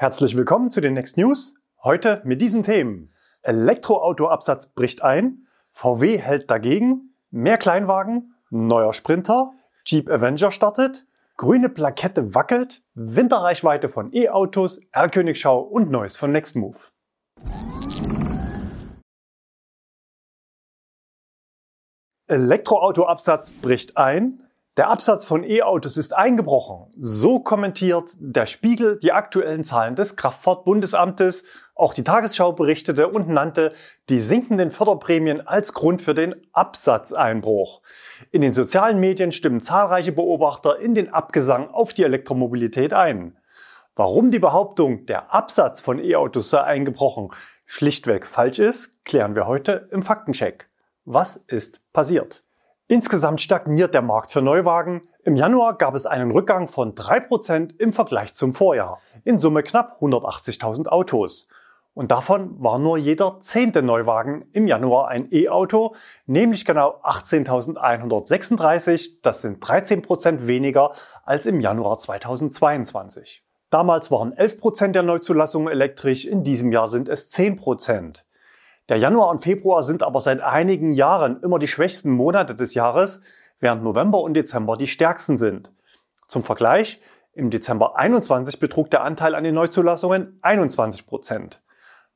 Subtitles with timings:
[0.00, 1.56] Herzlich willkommen zu den Next News.
[1.82, 3.12] Heute mit diesen Themen.
[3.42, 9.52] Elektroautoabsatz bricht ein, VW hält dagegen, mehr Kleinwagen, neuer Sprinter,
[9.84, 11.04] Jeep Avenger startet,
[11.36, 16.92] grüne Plakette wackelt, Winterreichweite von E-Autos, R-Königschau und Neues von Nextmove.
[22.26, 24.49] Elektroautoabsatz bricht ein,
[24.80, 26.86] der Absatz von E-Autos ist eingebrochen.
[26.98, 31.44] So kommentiert der Spiegel die aktuellen Zahlen des Kraftfahrtbundesamtes.
[31.74, 33.74] Auch die Tagesschau berichtete und nannte
[34.08, 37.82] die sinkenden Förderprämien als Grund für den Absatzeinbruch.
[38.30, 43.36] In den sozialen Medien stimmen zahlreiche Beobachter in den Abgesang auf die Elektromobilität ein.
[43.96, 47.34] Warum die Behauptung, der Absatz von E-Autos sei eingebrochen,
[47.66, 50.70] schlichtweg falsch ist, klären wir heute im Faktencheck.
[51.04, 52.42] Was ist passiert?
[52.90, 55.02] Insgesamt stagniert der Markt für Neuwagen.
[55.22, 59.00] Im Januar gab es einen Rückgang von 3% im Vergleich zum Vorjahr.
[59.22, 61.46] In Summe knapp 180.000 Autos.
[61.94, 65.94] Und davon war nur jeder zehnte Neuwagen im Januar ein E-Auto,
[66.26, 69.18] nämlich genau 18.136.
[69.22, 70.90] Das sind 13% weniger
[71.22, 73.44] als im Januar 2022.
[73.70, 78.24] Damals waren 11% der Neuzulassungen elektrisch, in diesem Jahr sind es 10%.
[78.90, 83.20] Der Januar und Februar sind aber seit einigen Jahren immer die schwächsten Monate des Jahres,
[83.60, 85.70] während November und Dezember die stärksten sind.
[86.26, 87.00] Zum Vergleich,
[87.32, 91.62] im Dezember 21 betrug der Anteil an den Neuzulassungen 21 Prozent.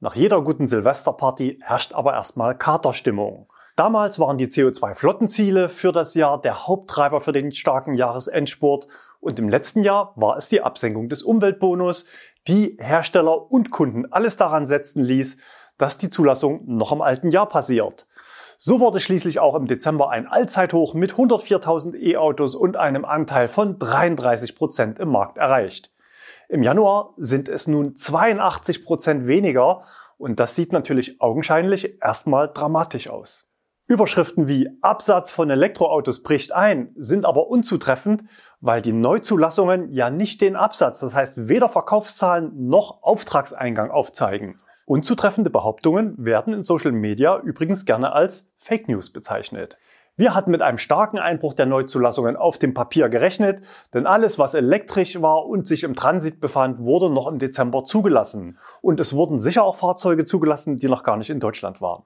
[0.00, 3.46] Nach jeder guten Silvesterparty herrscht aber erstmal Katerstimmung.
[3.76, 8.88] Damals waren die CO2-Flottenziele für das Jahr der Haupttreiber für den starken Jahresendspurt
[9.20, 12.04] und im letzten Jahr war es die Absenkung des Umweltbonus,
[12.46, 15.38] die Hersteller und Kunden alles daran setzen ließ,
[15.78, 18.06] dass die Zulassung noch im alten Jahr passiert.
[18.58, 23.78] So wurde schließlich auch im Dezember ein Allzeithoch mit 104.000 E-Autos und einem Anteil von
[23.78, 25.90] 33 Prozent im Markt erreicht.
[26.48, 29.84] Im Januar sind es nun 82 Prozent weniger
[30.18, 33.50] und das sieht natürlich augenscheinlich erstmal dramatisch aus.
[33.86, 38.24] Überschriften wie Absatz von Elektroautos bricht ein sind aber unzutreffend,
[38.60, 44.56] weil die Neuzulassungen ja nicht den Absatz, das heißt weder Verkaufszahlen noch Auftragseingang aufzeigen.
[44.86, 49.78] Unzutreffende Behauptungen werden in Social Media übrigens gerne als Fake News bezeichnet.
[50.16, 53.62] Wir hatten mit einem starken Einbruch der Neuzulassungen auf dem Papier gerechnet,
[53.94, 58.58] denn alles, was elektrisch war und sich im Transit befand, wurde noch im Dezember zugelassen.
[58.82, 62.04] Und es wurden sicher auch Fahrzeuge zugelassen, die noch gar nicht in Deutschland waren.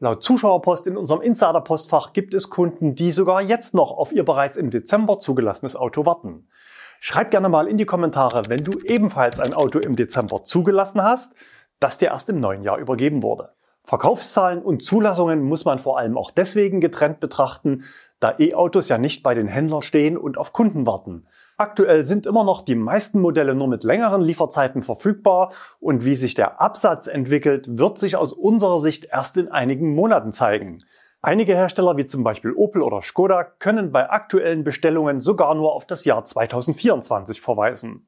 [0.00, 4.56] Laut Zuschauerpost in unserem Insider-Postfach gibt es Kunden, die sogar jetzt noch auf ihr bereits
[4.56, 6.48] im Dezember zugelassenes Auto warten.
[7.02, 11.34] Schreib gerne mal in die Kommentare, wenn du ebenfalls ein Auto im Dezember zugelassen hast,
[11.80, 13.50] das dir erst im neuen Jahr übergeben wurde.
[13.84, 17.84] Verkaufszahlen und Zulassungen muss man vor allem auch deswegen getrennt betrachten,
[18.20, 21.26] da E-Autos ja nicht bei den Händlern stehen und auf Kunden warten.
[21.56, 26.34] Aktuell sind immer noch die meisten Modelle nur mit längeren Lieferzeiten verfügbar und wie sich
[26.34, 30.78] der Absatz entwickelt, wird sich aus unserer Sicht erst in einigen Monaten zeigen.
[31.22, 35.84] Einige Hersteller wie zum Beispiel Opel oder Skoda können bei aktuellen Bestellungen sogar nur auf
[35.84, 38.06] das Jahr 2024 verweisen.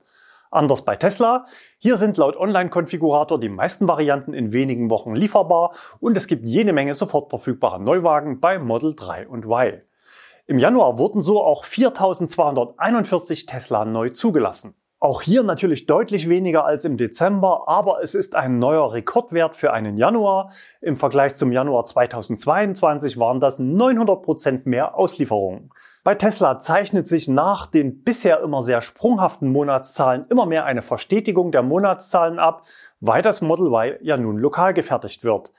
[0.53, 1.47] Anders bei Tesla.
[1.79, 6.75] Hier sind laut Online-Konfigurator die meisten Varianten in wenigen Wochen lieferbar und es gibt jede
[6.75, 9.81] Menge sofort verfügbare Neuwagen bei Model 3 und Y.
[10.47, 14.75] Im Januar wurden so auch 4241 Tesla neu zugelassen.
[15.01, 19.73] Auch hier natürlich deutlich weniger als im Dezember, aber es ist ein neuer Rekordwert für
[19.73, 20.53] einen Januar.
[20.83, 25.71] Im Vergleich zum Januar 2022 waren das 900 Prozent mehr Auslieferungen.
[26.05, 31.53] Bei Tesla zeichnet sich nach den bisher immer sehr sprunghaften Monatszahlen immer mehr eine Verstetigung
[31.53, 32.67] der Monatszahlen ab,
[32.99, 35.53] weil das Model Y ja nun lokal gefertigt wird.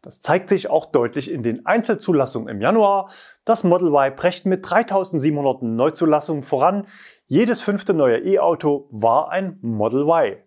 [0.00, 3.10] Das zeigt sich auch deutlich in den Einzelzulassungen im Januar.
[3.44, 6.86] Das Model Y brecht mit 3700 Neuzulassungen voran.
[7.26, 10.38] Jedes fünfte neue E-Auto war ein Model Y.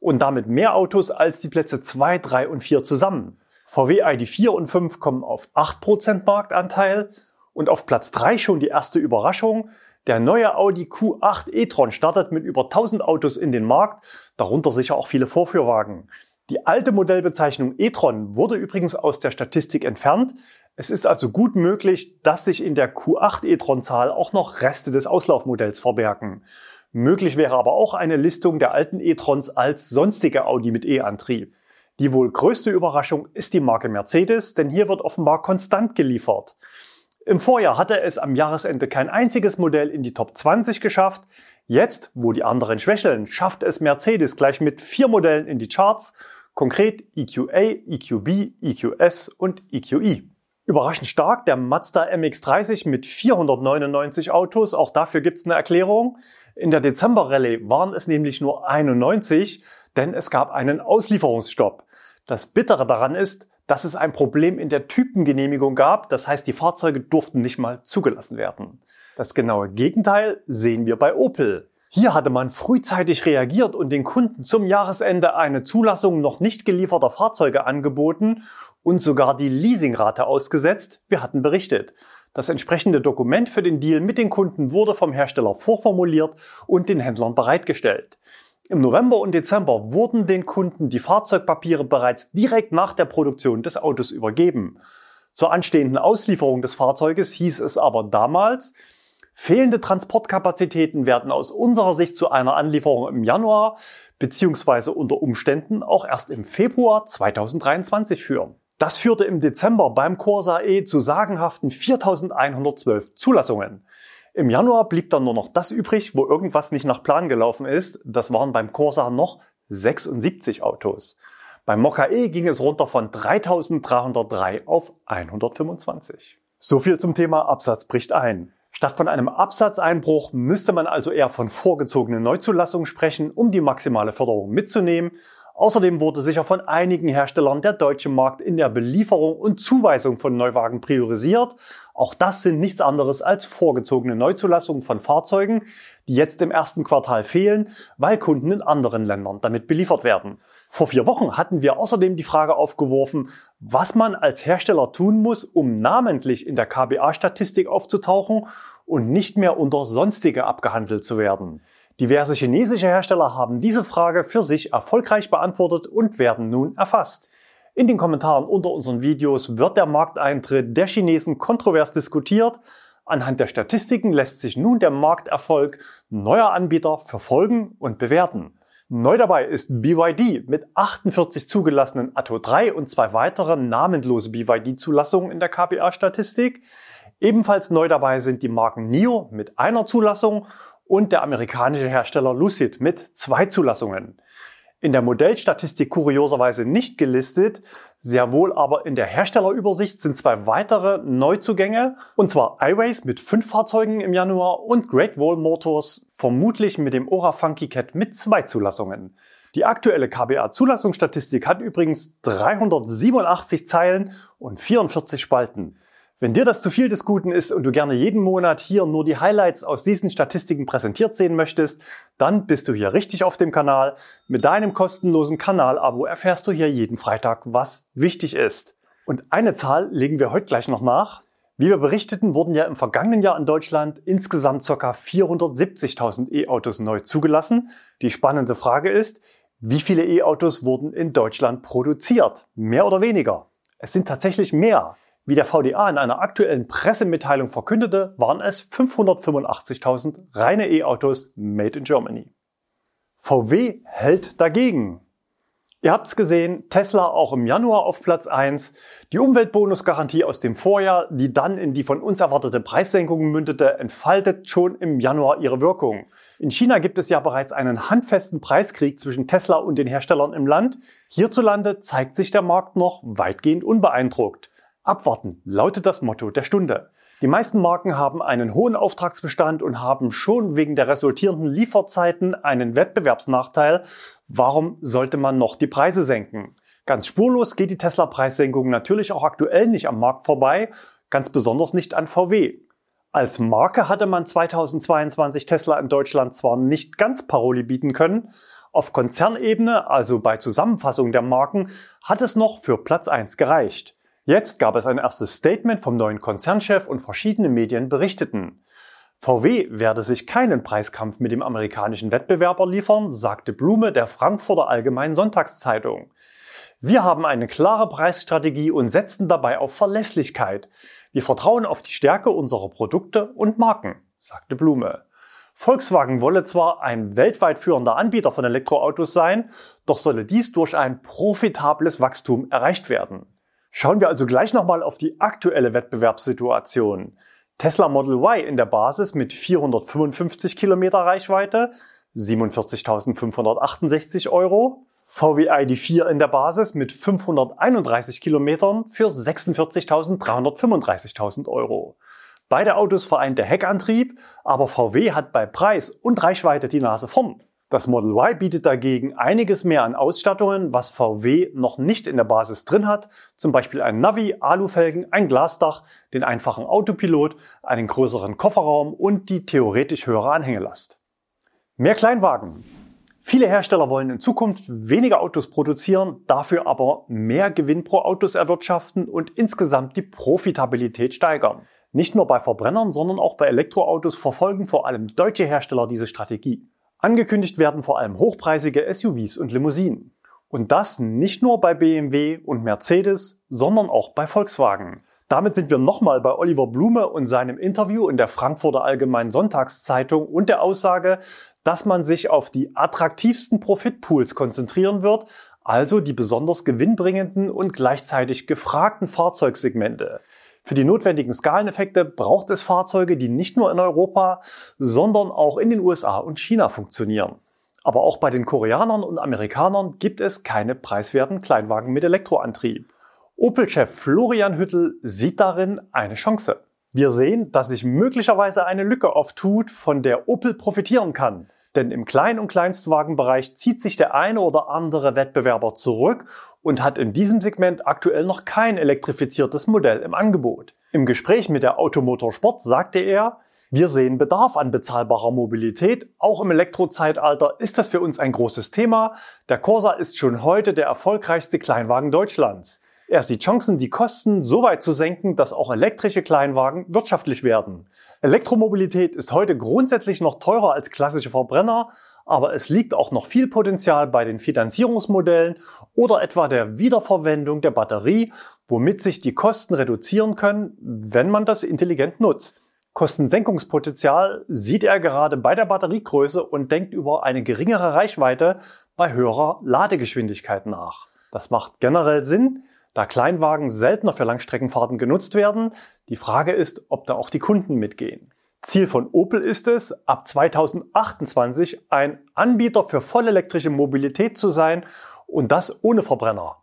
[0.00, 3.40] Und damit mehr Autos als die Plätze 2, 3 und 4 zusammen.
[3.64, 7.10] VW ID4 und 5 kommen auf 8% Marktanteil
[7.52, 9.70] und auf Platz 3 schon die erste Überraschung.
[10.06, 14.04] Der neue Audi Q8 e-tron startet mit über 1000 Autos in den Markt,
[14.36, 16.08] darunter sicher auch viele Vorführwagen.
[16.50, 20.34] Die alte Modellbezeichnung e-tron wurde übrigens aus der Statistik entfernt.
[20.74, 25.06] Es ist also gut möglich, dass sich in der Q8 e-tron-Zahl auch noch Reste des
[25.06, 26.42] Auslaufmodells verbergen.
[26.90, 31.54] Möglich wäre aber auch eine Listung der alten e-trons als sonstige Audi mit E-Antrieb.
[31.98, 36.56] Die wohl größte Überraschung ist die Marke Mercedes, denn hier wird offenbar konstant geliefert.
[37.24, 41.22] Im Vorjahr hatte es am Jahresende kein einziges Modell in die Top 20 geschafft.
[41.66, 46.14] Jetzt, wo die anderen schwächeln, schafft es Mercedes gleich mit vier Modellen in die Charts
[46.54, 50.24] Konkret EQA, EQB, EQS und EQE.
[50.66, 54.74] Überraschend stark der Mazda MX-30 mit 499 Autos.
[54.74, 56.18] Auch dafür gibt's eine Erklärung.
[56.54, 59.64] In der Dezember-Rallye waren es nämlich nur 91.
[59.96, 61.84] denn es gab einen Auslieferungsstopp.
[62.26, 66.52] Das Bittere daran ist, dass es ein Problem in der Typengenehmigung gab, das heißt die
[66.52, 68.82] Fahrzeuge durften nicht mal zugelassen werden.
[69.16, 71.70] Das genaue Gegenteil sehen wir bei Opel.
[71.88, 77.08] Hier hatte man frühzeitig reagiert und den Kunden zum Jahresende eine Zulassung noch nicht gelieferter
[77.08, 78.42] Fahrzeuge angeboten
[78.82, 81.00] und sogar die Leasingrate ausgesetzt.
[81.08, 81.94] Wir hatten berichtet.
[82.34, 86.36] Das entsprechende Dokument für den Deal mit den Kunden wurde vom Hersteller vorformuliert
[86.66, 88.18] und den Händlern bereitgestellt.
[88.72, 93.76] Im November und Dezember wurden den Kunden die Fahrzeugpapiere bereits direkt nach der Produktion des
[93.76, 94.78] Autos übergeben.
[95.34, 98.72] Zur anstehenden Auslieferung des Fahrzeuges hieß es aber damals,
[99.34, 103.76] Fehlende Transportkapazitäten werden aus unserer Sicht zu einer Anlieferung im Januar
[104.18, 104.88] bzw.
[104.88, 108.54] unter Umständen auch erst im Februar 2023 führen.
[108.78, 113.84] Das führte im Dezember beim Corsa E zu sagenhaften 4112 Zulassungen.
[114.34, 118.00] Im Januar blieb dann nur noch das übrig, wo irgendwas nicht nach Plan gelaufen ist.
[118.04, 121.18] Das waren beim Corsa noch 76 Autos.
[121.66, 126.38] Beim Mokka E ging es runter von 3303 auf 125.
[126.58, 128.54] So viel zum Thema Absatz bricht ein.
[128.70, 134.12] Statt von einem Absatzeinbruch müsste man also eher von vorgezogenen Neuzulassungen sprechen, um die maximale
[134.12, 135.12] Förderung mitzunehmen.
[135.54, 140.36] Außerdem wurde sicher von einigen Herstellern der deutsche Markt in der Belieferung und Zuweisung von
[140.36, 141.54] Neuwagen priorisiert.
[141.94, 145.62] Auch das sind nichts anderes als vorgezogene Neuzulassungen von Fahrzeugen,
[146.08, 147.68] die jetzt im ersten Quartal fehlen,
[147.98, 150.38] weil Kunden in anderen Ländern damit beliefert werden.
[150.68, 153.28] Vor vier Wochen hatten wir außerdem die Frage aufgeworfen,
[153.60, 158.46] was man als Hersteller tun muss, um namentlich in der KBA-Statistik aufzutauchen
[158.86, 161.60] und nicht mehr unter sonstige abgehandelt zu werden.
[162.00, 167.28] Diverse chinesische Hersteller haben diese Frage für sich erfolgreich beantwortet und werden nun erfasst.
[167.74, 172.60] In den Kommentaren unter unseren Videos wird der Markteintritt der Chinesen kontrovers diskutiert.
[173.04, 175.78] Anhand der Statistiken lässt sich nun der Markterfolg
[176.08, 178.54] neuer Anbieter verfolgen und bewerten.
[178.88, 185.40] Neu dabei ist BYD mit 48 zugelassenen Atto 3 und zwei weiteren namenlose BYD-Zulassungen in
[185.40, 186.62] der KPA-Statistik.
[187.18, 190.46] Ebenfalls neu dabei sind die Marken NIO mit einer Zulassung
[190.92, 194.20] und der amerikanische Hersteller Lucid mit zwei Zulassungen.
[194.78, 197.62] In der Modellstatistik kurioserweise nicht gelistet,
[197.98, 203.48] sehr wohl aber in der Herstellerübersicht sind zwei weitere Neuzugänge, und zwar iWays mit fünf
[203.48, 208.42] Fahrzeugen im Januar und Great Wall Motors vermutlich mit dem Ora Funky Cat mit zwei
[208.42, 209.16] Zulassungen.
[209.54, 215.78] Die aktuelle KBA-Zulassungsstatistik hat übrigens 387 Zeilen und 44 Spalten.
[216.22, 219.04] Wenn dir das zu viel des Guten ist und du gerne jeden Monat hier nur
[219.04, 221.82] die Highlights aus diesen Statistiken präsentiert sehen möchtest,
[222.16, 223.96] dann bist du hier richtig auf dem Kanal.
[224.28, 228.76] Mit deinem kostenlosen Kanalabo erfährst du hier jeden Freitag, was wichtig ist.
[229.04, 231.24] Und eine Zahl legen wir heute gleich noch nach.
[231.56, 234.92] Wie wir berichteten, wurden ja im vergangenen Jahr in Deutschland insgesamt ca.
[234.92, 237.70] 470.000 E-Autos neu zugelassen.
[238.00, 239.20] Die spannende Frage ist,
[239.58, 242.46] wie viele E-Autos wurden in Deutschland produziert?
[242.54, 243.46] Mehr oder weniger?
[243.78, 244.94] Es sind tatsächlich mehr.
[245.24, 251.84] Wie der VDA in einer aktuellen Pressemitteilung verkündete, waren es 585.000 reine E-Autos made in
[251.84, 252.34] Germany.
[253.18, 255.00] VW hält dagegen.
[255.84, 258.72] Ihr habt's gesehen, Tesla auch im Januar auf Platz 1.
[259.12, 264.48] Die Umweltbonusgarantie aus dem Vorjahr, die dann in die von uns erwartete Preissenkung mündete, entfaltet
[264.48, 266.06] schon im Januar ihre Wirkung.
[266.38, 270.46] In China gibt es ja bereits einen handfesten Preiskrieg zwischen Tesla und den Herstellern im
[270.48, 270.78] Land.
[271.10, 274.51] Hierzulande zeigt sich der Markt noch weitgehend unbeeindruckt.
[274.84, 276.90] Abwarten lautet das Motto der Stunde.
[277.20, 282.74] Die meisten Marken haben einen hohen Auftragsbestand und haben schon wegen der resultierenden Lieferzeiten einen
[282.74, 283.84] Wettbewerbsnachteil.
[284.26, 286.56] Warum sollte man noch die Preise senken?
[286.84, 290.72] Ganz spurlos geht die Tesla-Preissenkung natürlich auch aktuell nicht am Markt vorbei,
[291.10, 292.58] ganz besonders nicht an VW.
[293.12, 298.30] Als Marke hatte man 2022 Tesla in Deutschland zwar nicht ganz Paroli bieten können,
[298.72, 301.68] auf Konzernebene, also bei Zusammenfassung der Marken,
[302.02, 303.94] hat es noch für Platz 1 gereicht.
[304.24, 308.64] Jetzt gab es ein erstes Statement vom neuen Konzernchef und verschiedene Medien berichteten.
[309.18, 315.16] VW werde sich keinen Preiskampf mit dem amerikanischen Wettbewerber liefern, sagte Blume der Frankfurter Allgemeinen
[315.16, 316.12] Sonntagszeitung.
[316.80, 320.68] Wir haben eine klare Preisstrategie und setzen dabei auf Verlässlichkeit.
[321.10, 325.04] Wir vertrauen auf die Stärke unserer Produkte und Marken, sagte Blume.
[325.52, 329.50] Volkswagen wolle zwar ein weltweit führender Anbieter von Elektroautos sein,
[329.84, 333.26] doch solle dies durch ein profitables Wachstum erreicht werden.
[333.74, 337.16] Schauen wir also gleich nochmal auf die aktuelle Wettbewerbssituation.
[337.56, 341.70] Tesla Model Y in der Basis mit 455 Kilometer Reichweite,
[342.14, 344.84] 47.568 Euro.
[345.06, 351.96] VW ID4 in der Basis mit 531 Kilometern für 46.335.000 Euro.
[352.48, 357.42] Beide Autos vereint der Heckantrieb, aber VW hat bei Preis und Reichweite die Nase vorn.
[357.72, 362.24] Das Model Y bietet dagegen einiges mehr an Ausstattungen, was VW noch nicht in der
[362.24, 368.36] Basis drin hat, zum Beispiel ein Navi, Alufelgen, ein Glasdach, den einfachen Autopilot, einen größeren
[368.36, 370.98] Kofferraum und die theoretisch höhere Anhängelast.
[371.78, 372.62] Mehr Kleinwagen.
[373.22, 379.06] Viele Hersteller wollen in Zukunft weniger Autos produzieren, dafür aber mehr Gewinn pro Autos erwirtschaften
[379.08, 381.62] und insgesamt die Profitabilität steigern.
[381.92, 386.68] Nicht nur bei Verbrennern, sondern auch bei Elektroautos verfolgen vor allem deutsche Hersteller diese Strategie.
[387.04, 390.14] Angekündigt werden vor allem hochpreisige SUVs und Limousinen.
[390.46, 395.02] Und das nicht nur bei BMW und Mercedes, sondern auch bei Volkswagen.
[395.26, 400.28] Damit sind wir nochmal bei Oliver Blume und seinem Interview in der Frankfurter Allgemeinen Sonntagszeitung
[400.28, 401.18] und der Aussage,
[401.64, 405.24] dass man sich auf die attraktivsten Profitpools konzentrieren wird,
[405.64, 410.20] also die besonders gewinnbringenden und gleichzeitig gefragten Fahrzeugsegmente.
[410.64, 414.42] Für die notwendigen Skaleneffekte braucht es Fahrzeuge, die nicht nur in Europa,
[414.78, 417.36] sondern auch in den USA und China funktionieren.
[417.84, 422.92] Aber auch bei den Koreanern und Amerikanern gibt es keine preiswerten Kleinwagen mit Elektroantrieb.
[423.36, 426.60] Opel-Chef Florian Hüttel sieht darin eine Chance.
[426.92, 431.48] Wir sehen, dass sich möglicherweise eine Lücke auftut, von der Opel profitieren kann.
[431.74, 436.26] Denn im Klein- und Kleinstwagenbereich zieht sich der eine oder andere Wettbewerber zurück
[436.60, 440.74] und hat in diesem Segment aktuell noch kein elektrifiziertes Modell im Angebot.
[440.92, 443.38] Im Gespräch mit der Automotor Sport sagte er,
[443.70, 446.06] wir sehen Bedarf an bezahlbarer Mobilität.
[446.18, 449.14] Auch im Elektrozeitalter ist das für uns ein großes Thema.
[449.48, 452.82] Der Corsa ist schon heute der erfolgreichste Kleinwagen Deutschlands.
[453.12, 457.86] Er sieht Chancen, die Kosten so weit zu senken, dass auch elektrische Kleinwagen wirtschaftlich werden.
[458.22, 461.90] Elektromobilität ist heute grundsätzlich noch teurer als klassische Verbrenner,
[462.24, 465.56] aber es liegt auch noch viel Potenzial bei den Finanzierungsmodellen
[465.94, 468.32] oder etwa der Wiederverwendung der Batterie,
[468.66, 472.62] womit sich die Kosten reduzieren können, wenn man das intelligent nutzt.
[472.94, 478.56] Kostensenkungspotenzial sieht er gerade bei der Batteriegröße und denkt über eine geringere Reichweite
[478.96, 481.08] bei höherer Ladegeschwindigkeit nach.
[481.30, 485.72] Das macht generell Sinn, da Kleinwagen seltener für Langstreckenfahrten genutzt werden.
[486.08, 488.32] Die Frage ist, ob da auch die Kunden mitgehen.
[488.62, 494.86] Ziel von Opel ist es, ab 2028 ein Anbieter für vollelektrische Mobilität zu sein
[495.26, 496.58] und das ohne Verbrenner.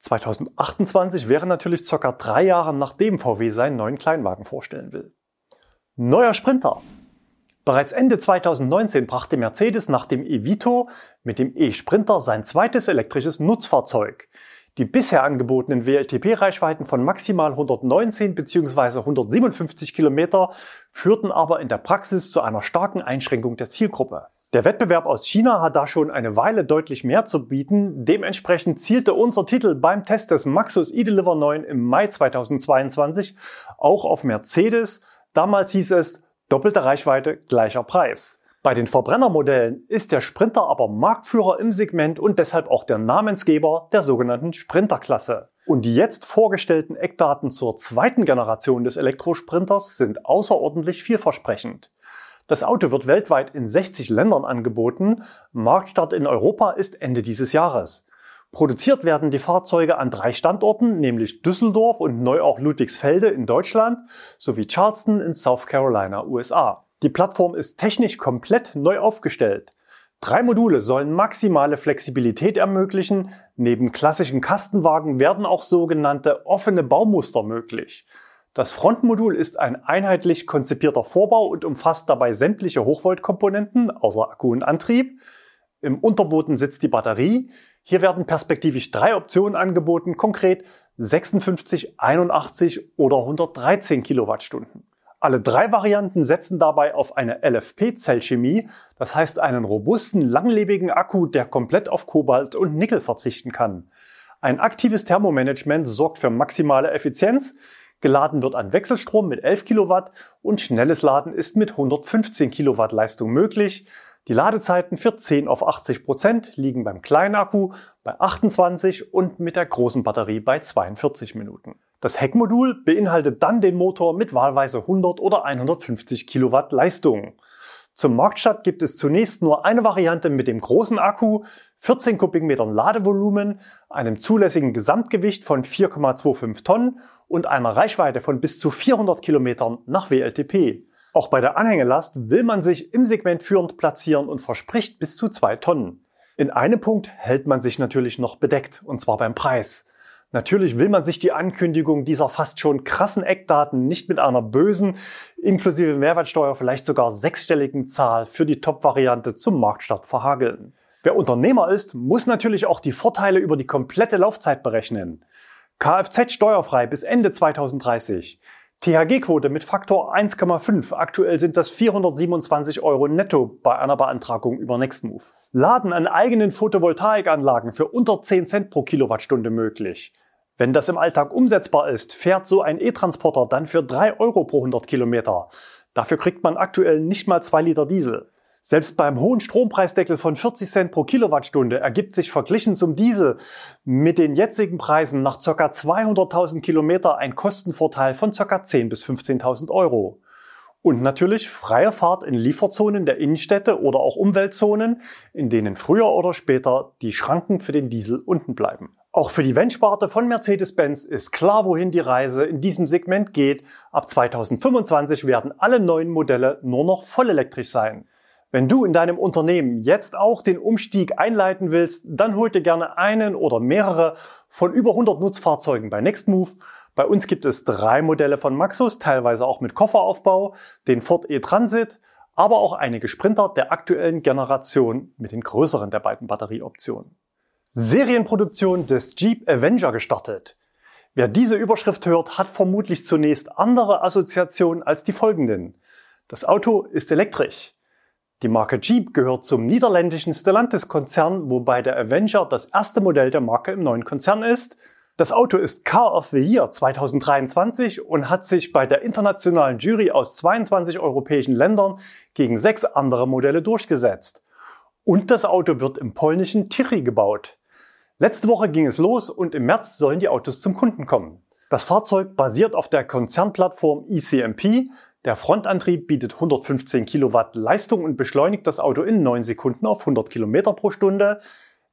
[0.00, 5.12] 2028 wäre natürlich circa drei Jahre nachdem VW seinen neuen Kleinwagen vorstellen will.
[5.96, 6.80] Neuer Sprinter.
[7.64, 10.88] Bereits Ende 2019 brachte Mercedes nach dem e-Vito
[11.22, 14.28] mit dem e-Sprinter sein zweites elektrisches Nutzfahrzeug.
[14.78, 19.00] Die bisher angebotenen WLTP-Reichweiten von maximal 119 bzw.
[19.00, 20.50] 157 Kilometer
[20.92, 24.28] führten aber in der Praxis zu einer starken Einschränkung der Zielgruppe.
[24.52, 28.04] Der Wettbewerb aus China hat da schon eine Weile deutlich mehr zu bieten.
[28.04, 33.34] Dementsprechend zielte unser Titel beim Test des Maxus eDeliver 9 im Mai 2022
[33.78, 35.02] auch auf Mercedes.
[35.34, 38.37] Damals hieß es doppelte Reichweite, gleicher Preis.
[38.68, 43.88] Bei den Verbrennermodellen ist der Sprinter aber Marktführer im Segment und deshalb auch der Namensgeber
[43.94, 45.48] der sogenannten Sprinterklasse.
[45.64, 51.90] Und die jetzt vorgestellten Eckdaten zur zweiten Generation des Elektrosprinters sind außerordentlich vielversprechend.
[52.46, 55.22] Das Auto wird weltweit in 60 Ländern angeboten.
[55.52, 58.04] Marktstart in Europa ist Ende dieses Jahres.
[58.52, 64.02] Produziert werden die Fahrzeuge an drei Standorten, nämlich Düsseldorf und neu auch Ludwigsfelde in Deutschland
[64.36, 66.84] sowie Charleston in South Carolina, USA.
[67.02, 69.74] Die Plattform ist technisch komplett neu aufgestellt.
[70.20, 73.30] Drei Module sollen maximale Flexibilität ermöglichen.
[73.54, 78.04] Neben klassischen Kastenwagen werden auch sogenannte offene Baumuster möglich.
[78.52, 84.64] Das Frontmodul ist ein einheitlich konzipierter Vorbau und umfasst dabei sämtliche Hochvoltkomponenten außer Akku und
[84.64, 85.20] Antrieb.
[85.80, 87.52] Im Unterboden sitzt die Batterie.
[87.84, 90.64] Hier werden perspektivisch drei Optionen angeboten, konkret
[90.96, 94.87] 56, 81 oder 113 Kilowattstunden.
[95.20, 101.44] Alle drei Varianten setzen dabei auf eine LFP-Zellchemie, das heißt einen robusten, langlebigen Akku, der
[101.44, 103.90] komplett auf Kobalt und Nickel verzichten kann.
[104.40, 107.56] Ein aktives Thermomanagement sorgt für maximale Effizienz.
[108.00, 113.30] Geladen wird an Wechselstrom mit 11 Kilowatt und schnelles Laden ist mit 115 Kilowatt Leistung
[113.32, 113.88] möglich.
[114.28, 117.72] Die Ladezeiten für 10 auf 80 Prozent liegen beim kleinen Akku
[118.04, 121.74] bei 28 und mit der großen Batterie bei 42 Minuten.
[122.00, 127.32] Das Heckmodul beinhaltet dann den Motor mit wahlweise 100 oder 150 Kilowatt Leistung.
[127.92, 131.42] Zum Marktstart gibt es zunächst nur eine Variante mit dem großen Akku,
[131.78, 138.70] 14 Kubikmetern Ladevolumen, einem zulässigen Gesamtgewicht von 4,25 Tonnen und einer Reichweite von bis zu
[138.70, 140.86] 400 Kilometern nach WLTP.
[141.12, 145.28] Auch bei der Anhängelast will man sich im Segment führend platzieren und verspricht bis zu
[145.28, 146.06] 2 Tonnen.
[146.36, 149.84] In einem Punkt hält man sich natürlich noch bedeckt, und zwar beim Preis.
[150.30, 154.96] Natürlich will man sich die Ankündigung dieser fast schon krassen Eckdaten nicht mit einer bösen,
[155.40, 160.74] inklusive Mehrwertsteuer vielleicht sogar sechsstelligen Zahl für die Top-Variante zum Marktstart verhageln.
[161.02, 165.24] Wer Unternehmer ist, muss natürlich auch die Vorteile über die komplette Laufzeit berechnen.
[165.78, 168.38] Kfz steuerfrei bis Ende 2030.
[168.80, 170.94] THG-Quote mit Faktor 1,5.
[170.94, 175.32] Aktuell sind das 427 Euro netto bei einer Beantragung über Nextmove.
[175.50, 180.12] Laden an eigenen Photovoltaikanlagen für unter 10 Cent pro Kilowattstunde möglich.
[180.58, 184.58] Wenn das im Alltag umsetzbar ist, fährt so ein E-Transporter dann für 3 Euro pro
[184.58, 185.48] 100 Kilometer.
[185.92, 188.30] Dafür kriegt man aktuell nicht mal 2 Liter Diesel.
[188.70, 193.38] Selbst beim hohen Strompreisdeckel von 40 Cent pro Kilowattstunde ergibt sich verglichen zum Diesel
[193.86, 195.68] mit den jetzigen Preisen nach ca.
[195.68, 198.42] 200.000 Kilometer ein Kostenvorteil von ca.
[198.42, 200.20] 10.000 bis 15.000 Euro.
[200.82, 205.00] Und natürlich freie Fahrt in Lieferzonen der Innenstädte oder auch Umweltzonen,
[205.32, 208.98] in denen früher oder später die Schranken für den Diesel unten bleiben.
[209.12, 213.62] Auch für die Wenn-Sparte von Mercedes-Benz ist klar, wohin die Reise in diesem Segment geht.
[213.92, 218.04] Ab 2025 werden alle neuen Modelle nur noch vollelektrisch sein.
[218.50, 222.96] Wenn du in deinem Unternehmen jetzt auch den Umstieg einleiten willst, dann hol dir gerne
[222.96, 224.16] einen oder mehrere
[224.48, 226.56] von über 100 Nutzfahrzeugen bei Nextmove.
[226.94, 230.54] Bei uns gibt es drei Modelle von Maxus, teilweise auch mit Kofferaufbau,
[230.86, 232.00] den Ford e-Transit,
[232.34, 237.16] aber auch einige Sprinter der aktuellen Generation mit den größeren der beiden Batterieoptionen.
[237.74, 240.56] Serienproduktion des Jeep Avenger gestartet.
[241.14, 245.76] Wer diese Überschrift hört, hat vermutlich zunächst andere Assoziationen als die folgenden.
[246.28, 247.74] Das Auto ist elektrisch.
[248.42, 253.72] Die Marke Jeep gehört zum niederländischen Stellantis-Konzern, wobei der Avenger das erste Modell der Marke
[253.72, 254.76] im neuen Konzern ist.
[255.16, 260.12] Das Auto ist Car of the Year 2023 und hat sich bei der internationalen Jury
[260.12, 261.96] aus 22 europäischen Ländern
[262.34, 264.44] gegen sechs andere Modelle durchgesetzt.
[265.02, 267.58] Und das Auto wird im polnischen Tichy gebaut.
[268.20, 271.42] Letzte Woche ging es los und im März sollen die Autos zum Kunden kommen.
[271.70, 274.88] Das Fahrzeug basiert auf der Konzernplattform ECMP,
[275.24, 280.30] der Frontantrieb bietet 115 Kilowatt Leistung und beschleunigt das Auto in 9 Sekunden auf 100
[280.30, 281.40] Kilometer pro Stunde.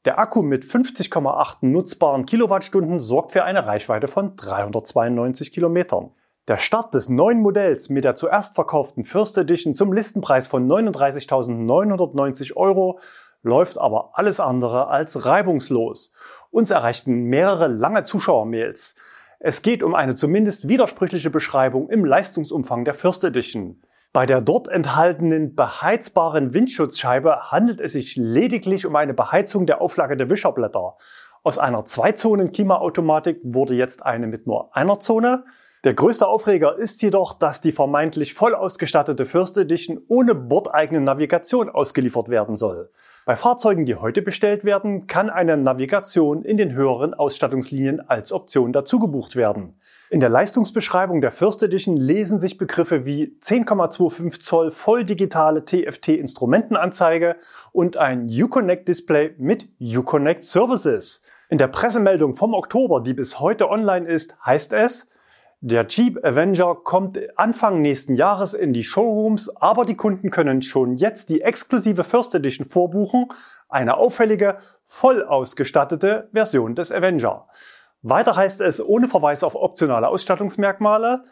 [0.06, 6.12] Der Akku mit 50,8 nutzbaren Kilowattstunden sorgt für eine Reichweite von 392 Kilometern.
[6.48, 12.56] Der Start des neuen Modells mit der zuerst verkauften First Edition zum Listenpreis von 39.990
[12.56, 13.00] Euro
[13.42, 16.14] läuft aber alles andere als reibungslos.
[16.52, 18.94] Uns erreichten mehrere lange Zuschauermails.
[19.40, 23.82] Es geht um eine zumindest widersprüchliche Beschreibung im Leistungsumfang der First Edition.
[24.14, 30.16] Bei der dort enthaltenen beheizbaren Windschutzscheibe handelt es sich lediglich um eine Beheizung der Auflage
[30.16, 30.96] der Wischerblätter.
[31.44, 35.44] Aus einer Zwei-Zonen-Klimaautomatik wurde jetzt eine mit nur einer Zone.
[35.86, 41.70] Der größte Aufreger ist jedoch, dass die vermeintlich voll ausgestattete First Edition ohne bordeigene Navigation
[41.70, 42.90] ausgeliefert werden soll.
[43.24, 48.74] Bei Fahrzeugen, die heute bestellt werden, kann eine Navigation in den höheren Ausstattungslinien als Option
[48.74, 49.80] dazu gebucht werden.
[50.10, 57.36] In der Leistungsbeschreibung der First Edition lesen sich Begriffe wie 10,25 Zoll volldigitale TFT-Instrumentenanzeige
[57.74, 61.22] und ein Uconnect-Display mit Uconnect Services.
[61.48, 65.12] In der Pressemeldung vom Oktober, die bis heute online ist, heißt es,
[65.68, 70.96] der Jeep Avenger kommt Anfang nächsten Jahres in die Showrooms, aber die Kunden können schon
[70.96, 73.30] jetzt die exklusive First Edition vorbuchen,
[73.68, 77.48] eine auffällige, voll ausgestattete Version des Avenger.
[78.04, 81.24] Weiter heißt es ohne Verweis auf optionale Ausstattungsmerkmale,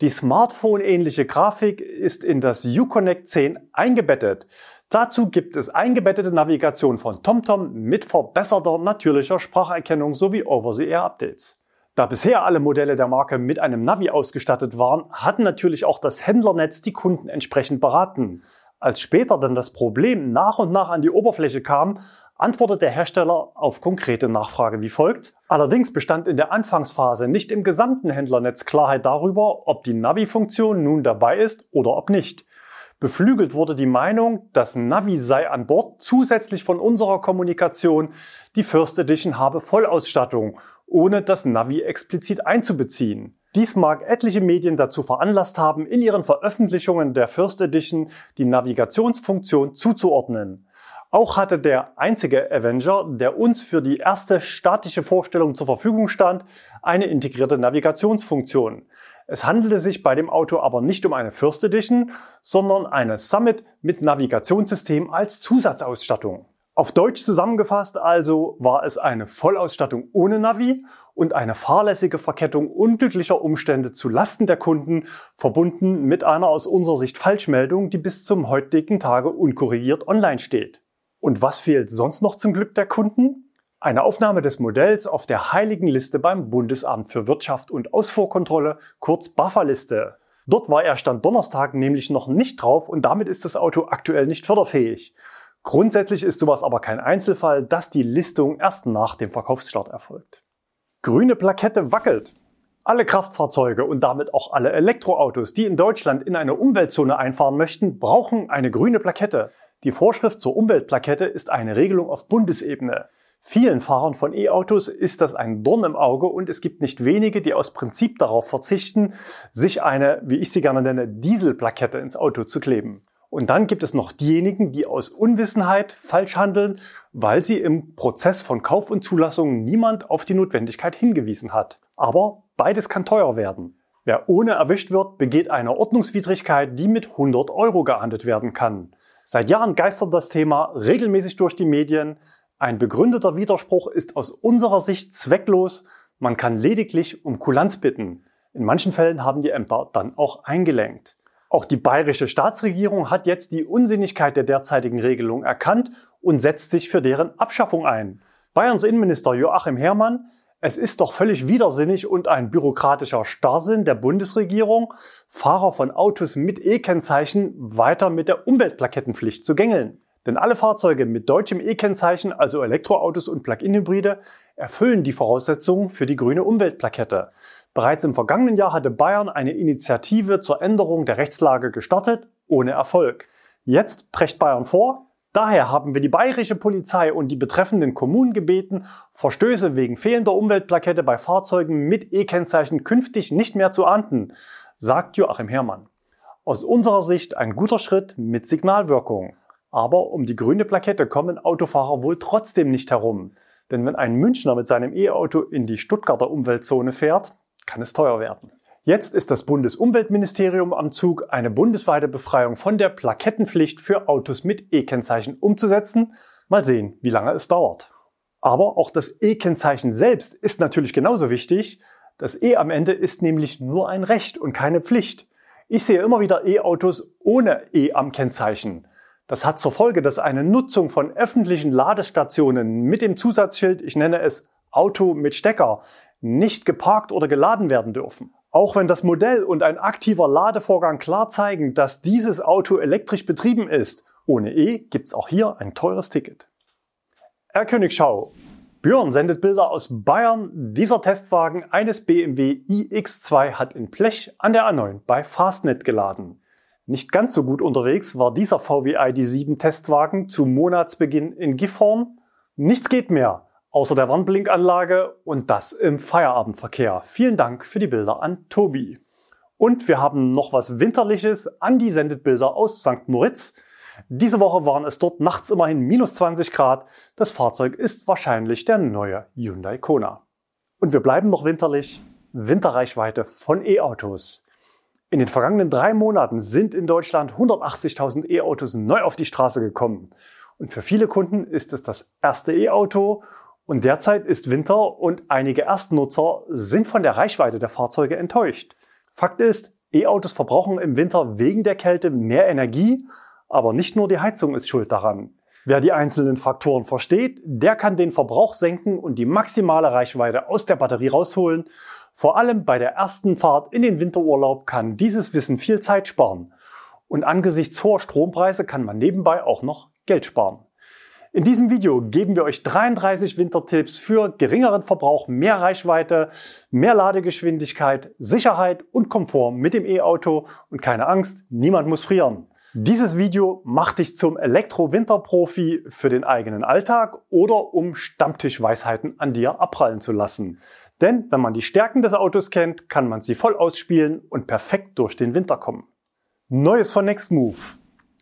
[0.00, 4.46] die Smartphone-ähnliche Grafik ist in das Uconnect 10 eingebettet.
[4.88, 11.59] Dazu gibt es eingebettete Navigation von TomTom mit verbesserter natürlicher Spracherkennung sowie Over-the-Air-Updates.
[11.94, 16.26] Da bisher alle Modelle der Marke mit einem Navi ausgestattet waren, hatten natürlich auch das
[16.26, 18.42] Händlernetz die Kunden entsprechend beraten.
[18.78, 21.98] Als später dann das Problem nach und nach an die Oberfläche kam,
[22.36, 25.34] antwortet der Hersteller auf konkrete Nachfrage wie folgt.
[25.48, 31.02] Allerdings bestand in der Anfangsphase nicht im gesamten Händlernetz Klarheit darüber, ob die Navi-Funktion nun
[31.02, 32.46] dabei ist oder ob nicht.
[33.00, 38.10] Beflügelt wurde die Meinung, das Navi sei an Bord zusätzlich von unserer Kommunikation,
[38.56, 43.38] die First Edition habe Vollausstattung, ohne das Navi explizit einzubeziehen.
[43.54, 49.74] Dies mag etliche Medien dazu veranlasst haben, in ihren Veröffentlichungen der First Edition die Navigationsfunktion
[49.74, 50.66] zuzuordnen.
[51.12, 56.44] Auch hatte der einzige Avenger, der uns für die erste statische Vorstellung zur Verfügung stand,
[56.82, 58.82] eine integrierte Navigationsfunktion.
[59.32, 62.10] Es handelte sich bei dem Auto aber nicht um eine First Edition,
[62.42, 66.46] sondern eine Summit mit Navigationssystem als Zusatzausstattung.
[66.74, 73.40] Auf Deutsch zusammengefasst also war es eine Vollausstattung ohne Navi und eine fahrlässige Verkettung unglücklicher
[73.40, 75.04] Umstände zu Lasten der Kunden,
[75.36, 80.82] verbunden mit einer aus unserer Sicht Falschmeldung, die bis zum heutigen Tage unkorrigiert online steht.
[81.20, 83.49] Und was fehlt sonst noch zum Glück der Kunden?
[83.82, 89.30] Eine Aufnahme des Modells auf der heiligen Liste beim Bundesamt für Wirtschaft und Ausfuhrkontrolle, kurz
[89.30, 90.18] BAFA-Liste.
[90.46, 94.26] Dort war er Stand Donnerstag nämlich noch nicht drauf und damit ist das Auto aktuell
[94.26, 95.14] nicht förderfähig.
[95.62, 100.42] Grundsätzlich ist sowas aber kein Einzelfall, dass die Listung erst nach dem Verkaufsstart erfolgt.
[101.00, 102.34] Grüne Plakette wackelt.
[102.84, 107.98] Alle Kraftfahrzeuge und damit auch alle Elektroautos, die in Deutschland in eine Umweltzone einfahren möchten,
[107.98, 109.50] brauchen eine grüne Plakette.
[109.84, 113.08] Die Vorschrift zur Umweltplakette ist eine Regelung auf Bundesebene.
[113.42, 117.40] Vielen Fahrern von E-Autos ist das ein Dorn im Auge und es gibt nicht wenige,
[117.40, 119.14] die aus Prinzip darauf verzichten,
[119.52, 123.02] sich eine, wie ich sie gerne nenne, Dieselplakette ins Auto zu kleben.
[123.30, 126.80] Und dann gibt es noch diejenigen, die aus Unwissenheit falsch handeln,
[127.12, 131.78] weil sie im Prozess von Kauf und Zulassung niemand auf die Notwendigkeit hingewiesen hat.
[131.96, 133.80] Aber beides kann teuer werden.
[134.04, 138.94] Wer ohne erwischt wird, begeht eine Ordnungswidrigkeit, die mit 100 Euro geahndet werden kann.
[139.24, 142.16] Seit Jahren geistert das Thema regelmäßig durch die Medien.
[142.60, 145.82] Ein begründeter Widerspruch ist aus unserer Sicht zwecklos.
[146.18, 148.22] Man kann lediglich um Kulanz bitten.
[148.52, 151.16] In manchen Fällen haben die Ämter dann auch eingelenkt.
[151.48, 156.90] Auch die bayerische Staatsregierung hat jetzt die Unsinnigkeit der derzeitigen Regelung erkannt und setzt sich
[156.90, 158.20] für deren Abschaffung ein.
[158.52, 160.30] Bayerns Innenminister Joachim Herrmann
[160.62, 164.92] es ist doch völlig widersinnig und ein bürokratischer Starrsinn der Bundesregierung,
[165.30, 170.02] Fahrer von Autos mit E-Kennzeichen weiter mit der Umweltplakettenpflicht zu gängeln.
[170.26, 174.20] Denn alle Fahrzeuge mit deutschem E-Kennzeichen, also Elektroautos und Plug-in-Hybride,
[174.56, 177.32] erfüllen die Voraussetzungen für die grüne Umweltplakette.
[177.72, 183.28] Bereits im vergangenen Jahr hatte Bayern eine Initiative zur Änderung der Rechtslage gestartet, ohne Erfolg.
[183.64, 188.86] Jetzt brecht Bayern vor, Daher haben wir die bayerische Polizei und die betreffenden Kommunen gebeten,
[189.12, 194.32] Verstöße wegen fehlender Umweltplakette bei Fahrzeugen mit E-Kennzeichen künftig nicht mehr zu ahnden,
[194.78, 195.88] sagt Joachim Herrmann.
[196.44, 199.36] Aus unserer Sicht ein guter Schritt mit Signalwirkung.
[199.70, 203.32] Aber um die grüne Plakette kommen Autofahrer wohl trotzdem nicht herum.
[203.70, 208.18] Denn wenn ein Münchner mit seinem E-Auto in die Stuttgarter Umweltzone fährt, kann es teuer
[208.18, 208.50] werden.
[208.82, 214.72] Jetzt ist das Bundesumweltministerium am Zug, eine bundesweite Befreiung von der Plakettenpflicht für Autos mit
[214.72, 216.14] E-Kennzeichen umzusetzen.
[216.48, 217.92] Mal sehen, wie lange es dauert.
[218.40, 221.80] Aber auch das E-Kennzeichen selbst ist natürlich genauso wichtig.
[222.16, 225.28] Das E am Ende ist nämlich nur ein Recht und keine Pflicht.
[225.68, 228.86] Ich sehe immer wieder E-Autos ohne E am Kennzeichen.
[229.30, 234.20] Das hat zur Folge, dass eine Nutzung von öffentlichen Ladestationen mit dem Zusatzschild, ich nenne
[234.22, 235.82] es Auto mit Stecker,
[236.20, 238.34] nicht geparkt oder geladen werden dürfen.
[238.50, 243.68] Auch wenn das Modell und ein aktiver Ladevorgang klar zeigen, dass dieses Auto elektrisch betrieben
[243.68, 246.48] ist, ohne E gibt's auch hier ein teures Ticket.
[247.50, 248.32] Herr Königschau.
[248.82, 250.50] Björn sendet Bilder aus Bayern.
[250.74, 256.40] Dieser Testwagen eines BMW iX2 hat in Blech an der A9 bei Fastnet geladen.
[256.90, 262.18] Nicht ganz so gut unterwegs war dieser VW ID7 Testwagen zu Monatsbeginn in Gifhorn.
[262.56, 267.02] Nichts geht mehr außer der Warnblinkanlage und das im Feierabendverkehr.
[267.04, 268.98] Vielen Dank für die Bilder an Tobi.
[269.56, 271.46] Und wir haben noch was Winterliches.
[271.62, 273.06] Andi sendet Bilder aus St.
[273.06, 273.52] Moritz.
[274.08, 276.86] Diese Woche waren es dort nachts immerhin minus 20 Grad.
[277.14, 280.26] Das Fahrzeug ist wahrscheinlich der neue Hyundai Kona.
[280.80, 282.02] Und wir bleiben noch winterlich.
[282.32, 284.44] Winterreichweite von E-Autos.
[285.12, 290.10] In den vergangenen drei Monaten sind in Deutschland 180.000 E-Autos neu auf die Straße gekommen.
[290.56, 293.24] Und für viele Kunden ist es das erste E-Auto
[293.66, 298.76] und derzeit ist Winter und einige Erstnutzer sind von der Reichweite der Fahrzeuge enttäuscht.
[299.16, 303.08] Fakt ist, E-Autos verbrauchen im Winter wegen der Kälte mehr Energie,
[303.48, 305.34] aber nicht nur die Heizung ist schuld daran.
[305.64, 310.66] Wer die einzelnen Faktoren versteht, der kann den Verbrauch senken und die maximale Reichweite aus
[310.66, 311.64] der Batterie rausholen.
[312.14, 316.52] Vor allem bei der ersten Fahrt in den Winterurlaub kann dieses Wissen viel Zeit sparen.
[317.08, 320.60] Und angesichts hoher Strompreise kann man nebenbei auch noch Geld sparen.
[321.32, 326.28] In diesem Video geben wir euch 33 Wintertipps für geringeren Verbrauch, mehr Reichweite,
[326.72, 332.48] mehr Ladegeschwindigkeit, Sicherheit und Komfort mit dem E-Auto und keine Angst, niemand muss frieren.
[332.72, 339.60] Dieses Video macht dich zum Elektro-Winterprofi für den eigenen Alltag oder um Stammtischweisheiten an dir
[339.60, 340.60] abprallen zu lassen.
[341.00, 344.98] Denn wenn man die Stärken des Autos kennt, kann man sie voll ausspielen und perfekt
[344.98, 345.84] durch den Winter kommen.
[346.48, 347.78] Neues von Nextmove.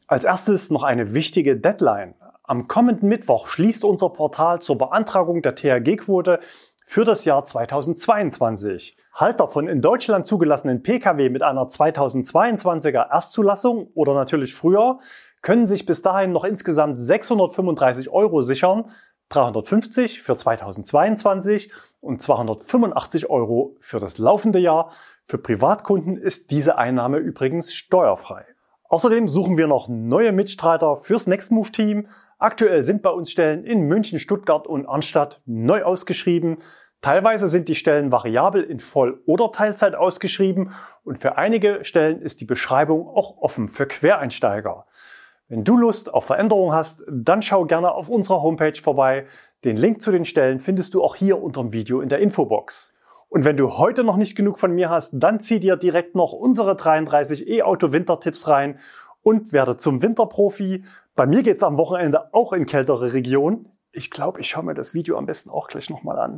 [0.07, 2.15] Als erstes noch eine wichtige Deadline.
[2.45, 6.39] Am kommenden Mittwoch schließt unser Portal zur Beantragung der THG-Quote
[6.87, 8.97] für das Jahr 2022.
[9.13, 14.99] Halter von in Deutschland zugelassenen Pkw mit einer 2022er Erstzulassung oder natürlich früher
[15.43, 18.87] können sich bis dahin noch insgesamt 635 Euro sichern,
[19.29, 24.91] 350 für 2022 und 285 Euro für das laufende Jahr.
[25.25, 28.45] Für Privatkunden ist diese Einnahme übrigens steuerfrei.
[28.89, 32.09] Außerdem suchen wir noch neue Mitstreiter fürs Nextmove Team.
[32.39, 36.57] Aktuell sind bei uns Stellen in München, Stuttgart und Arnstadt neu ausgeschrieben.
[37.03, 40.73] Teilweise sind die Stellen variabel in Voll- oder Teilzeit ausgeschrieben
[41.05, 44.87] und für einige Stellen ist die Beschreibung auch offen für Quereinsteiger.
[45.49, 49.25] Wenn du Lust auf Veränderung hast, dann schau gerne auf unserer Homepage vorbei.
[49.65, 52.93] Den Link zu den Stellen findest du auch hier unter dem Video in der Infobox.
[53.31, 56.33] Und wenn du heute noch nicht genug von mir hast, dann zieh dir direkt noch
[56.33, 58.79] unsere 33 E-Auto Wintertipps rein
[59.23, 60.85] und werde zum Winterprofi.
[61.15, 63.71] Bei mir geht's am Wochenende auch in kältere Regionen.
[63.91, 66.37] Ich glaube, ich schaue mir das Video am besten auch gleich nochmal an.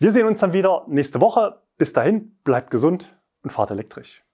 [0.00, 1.60] Wir sehen uns dann wieder nächste Woche.
[1.78, 4.24] Bis dahin, bleibt gesund und fahrt elektrisch.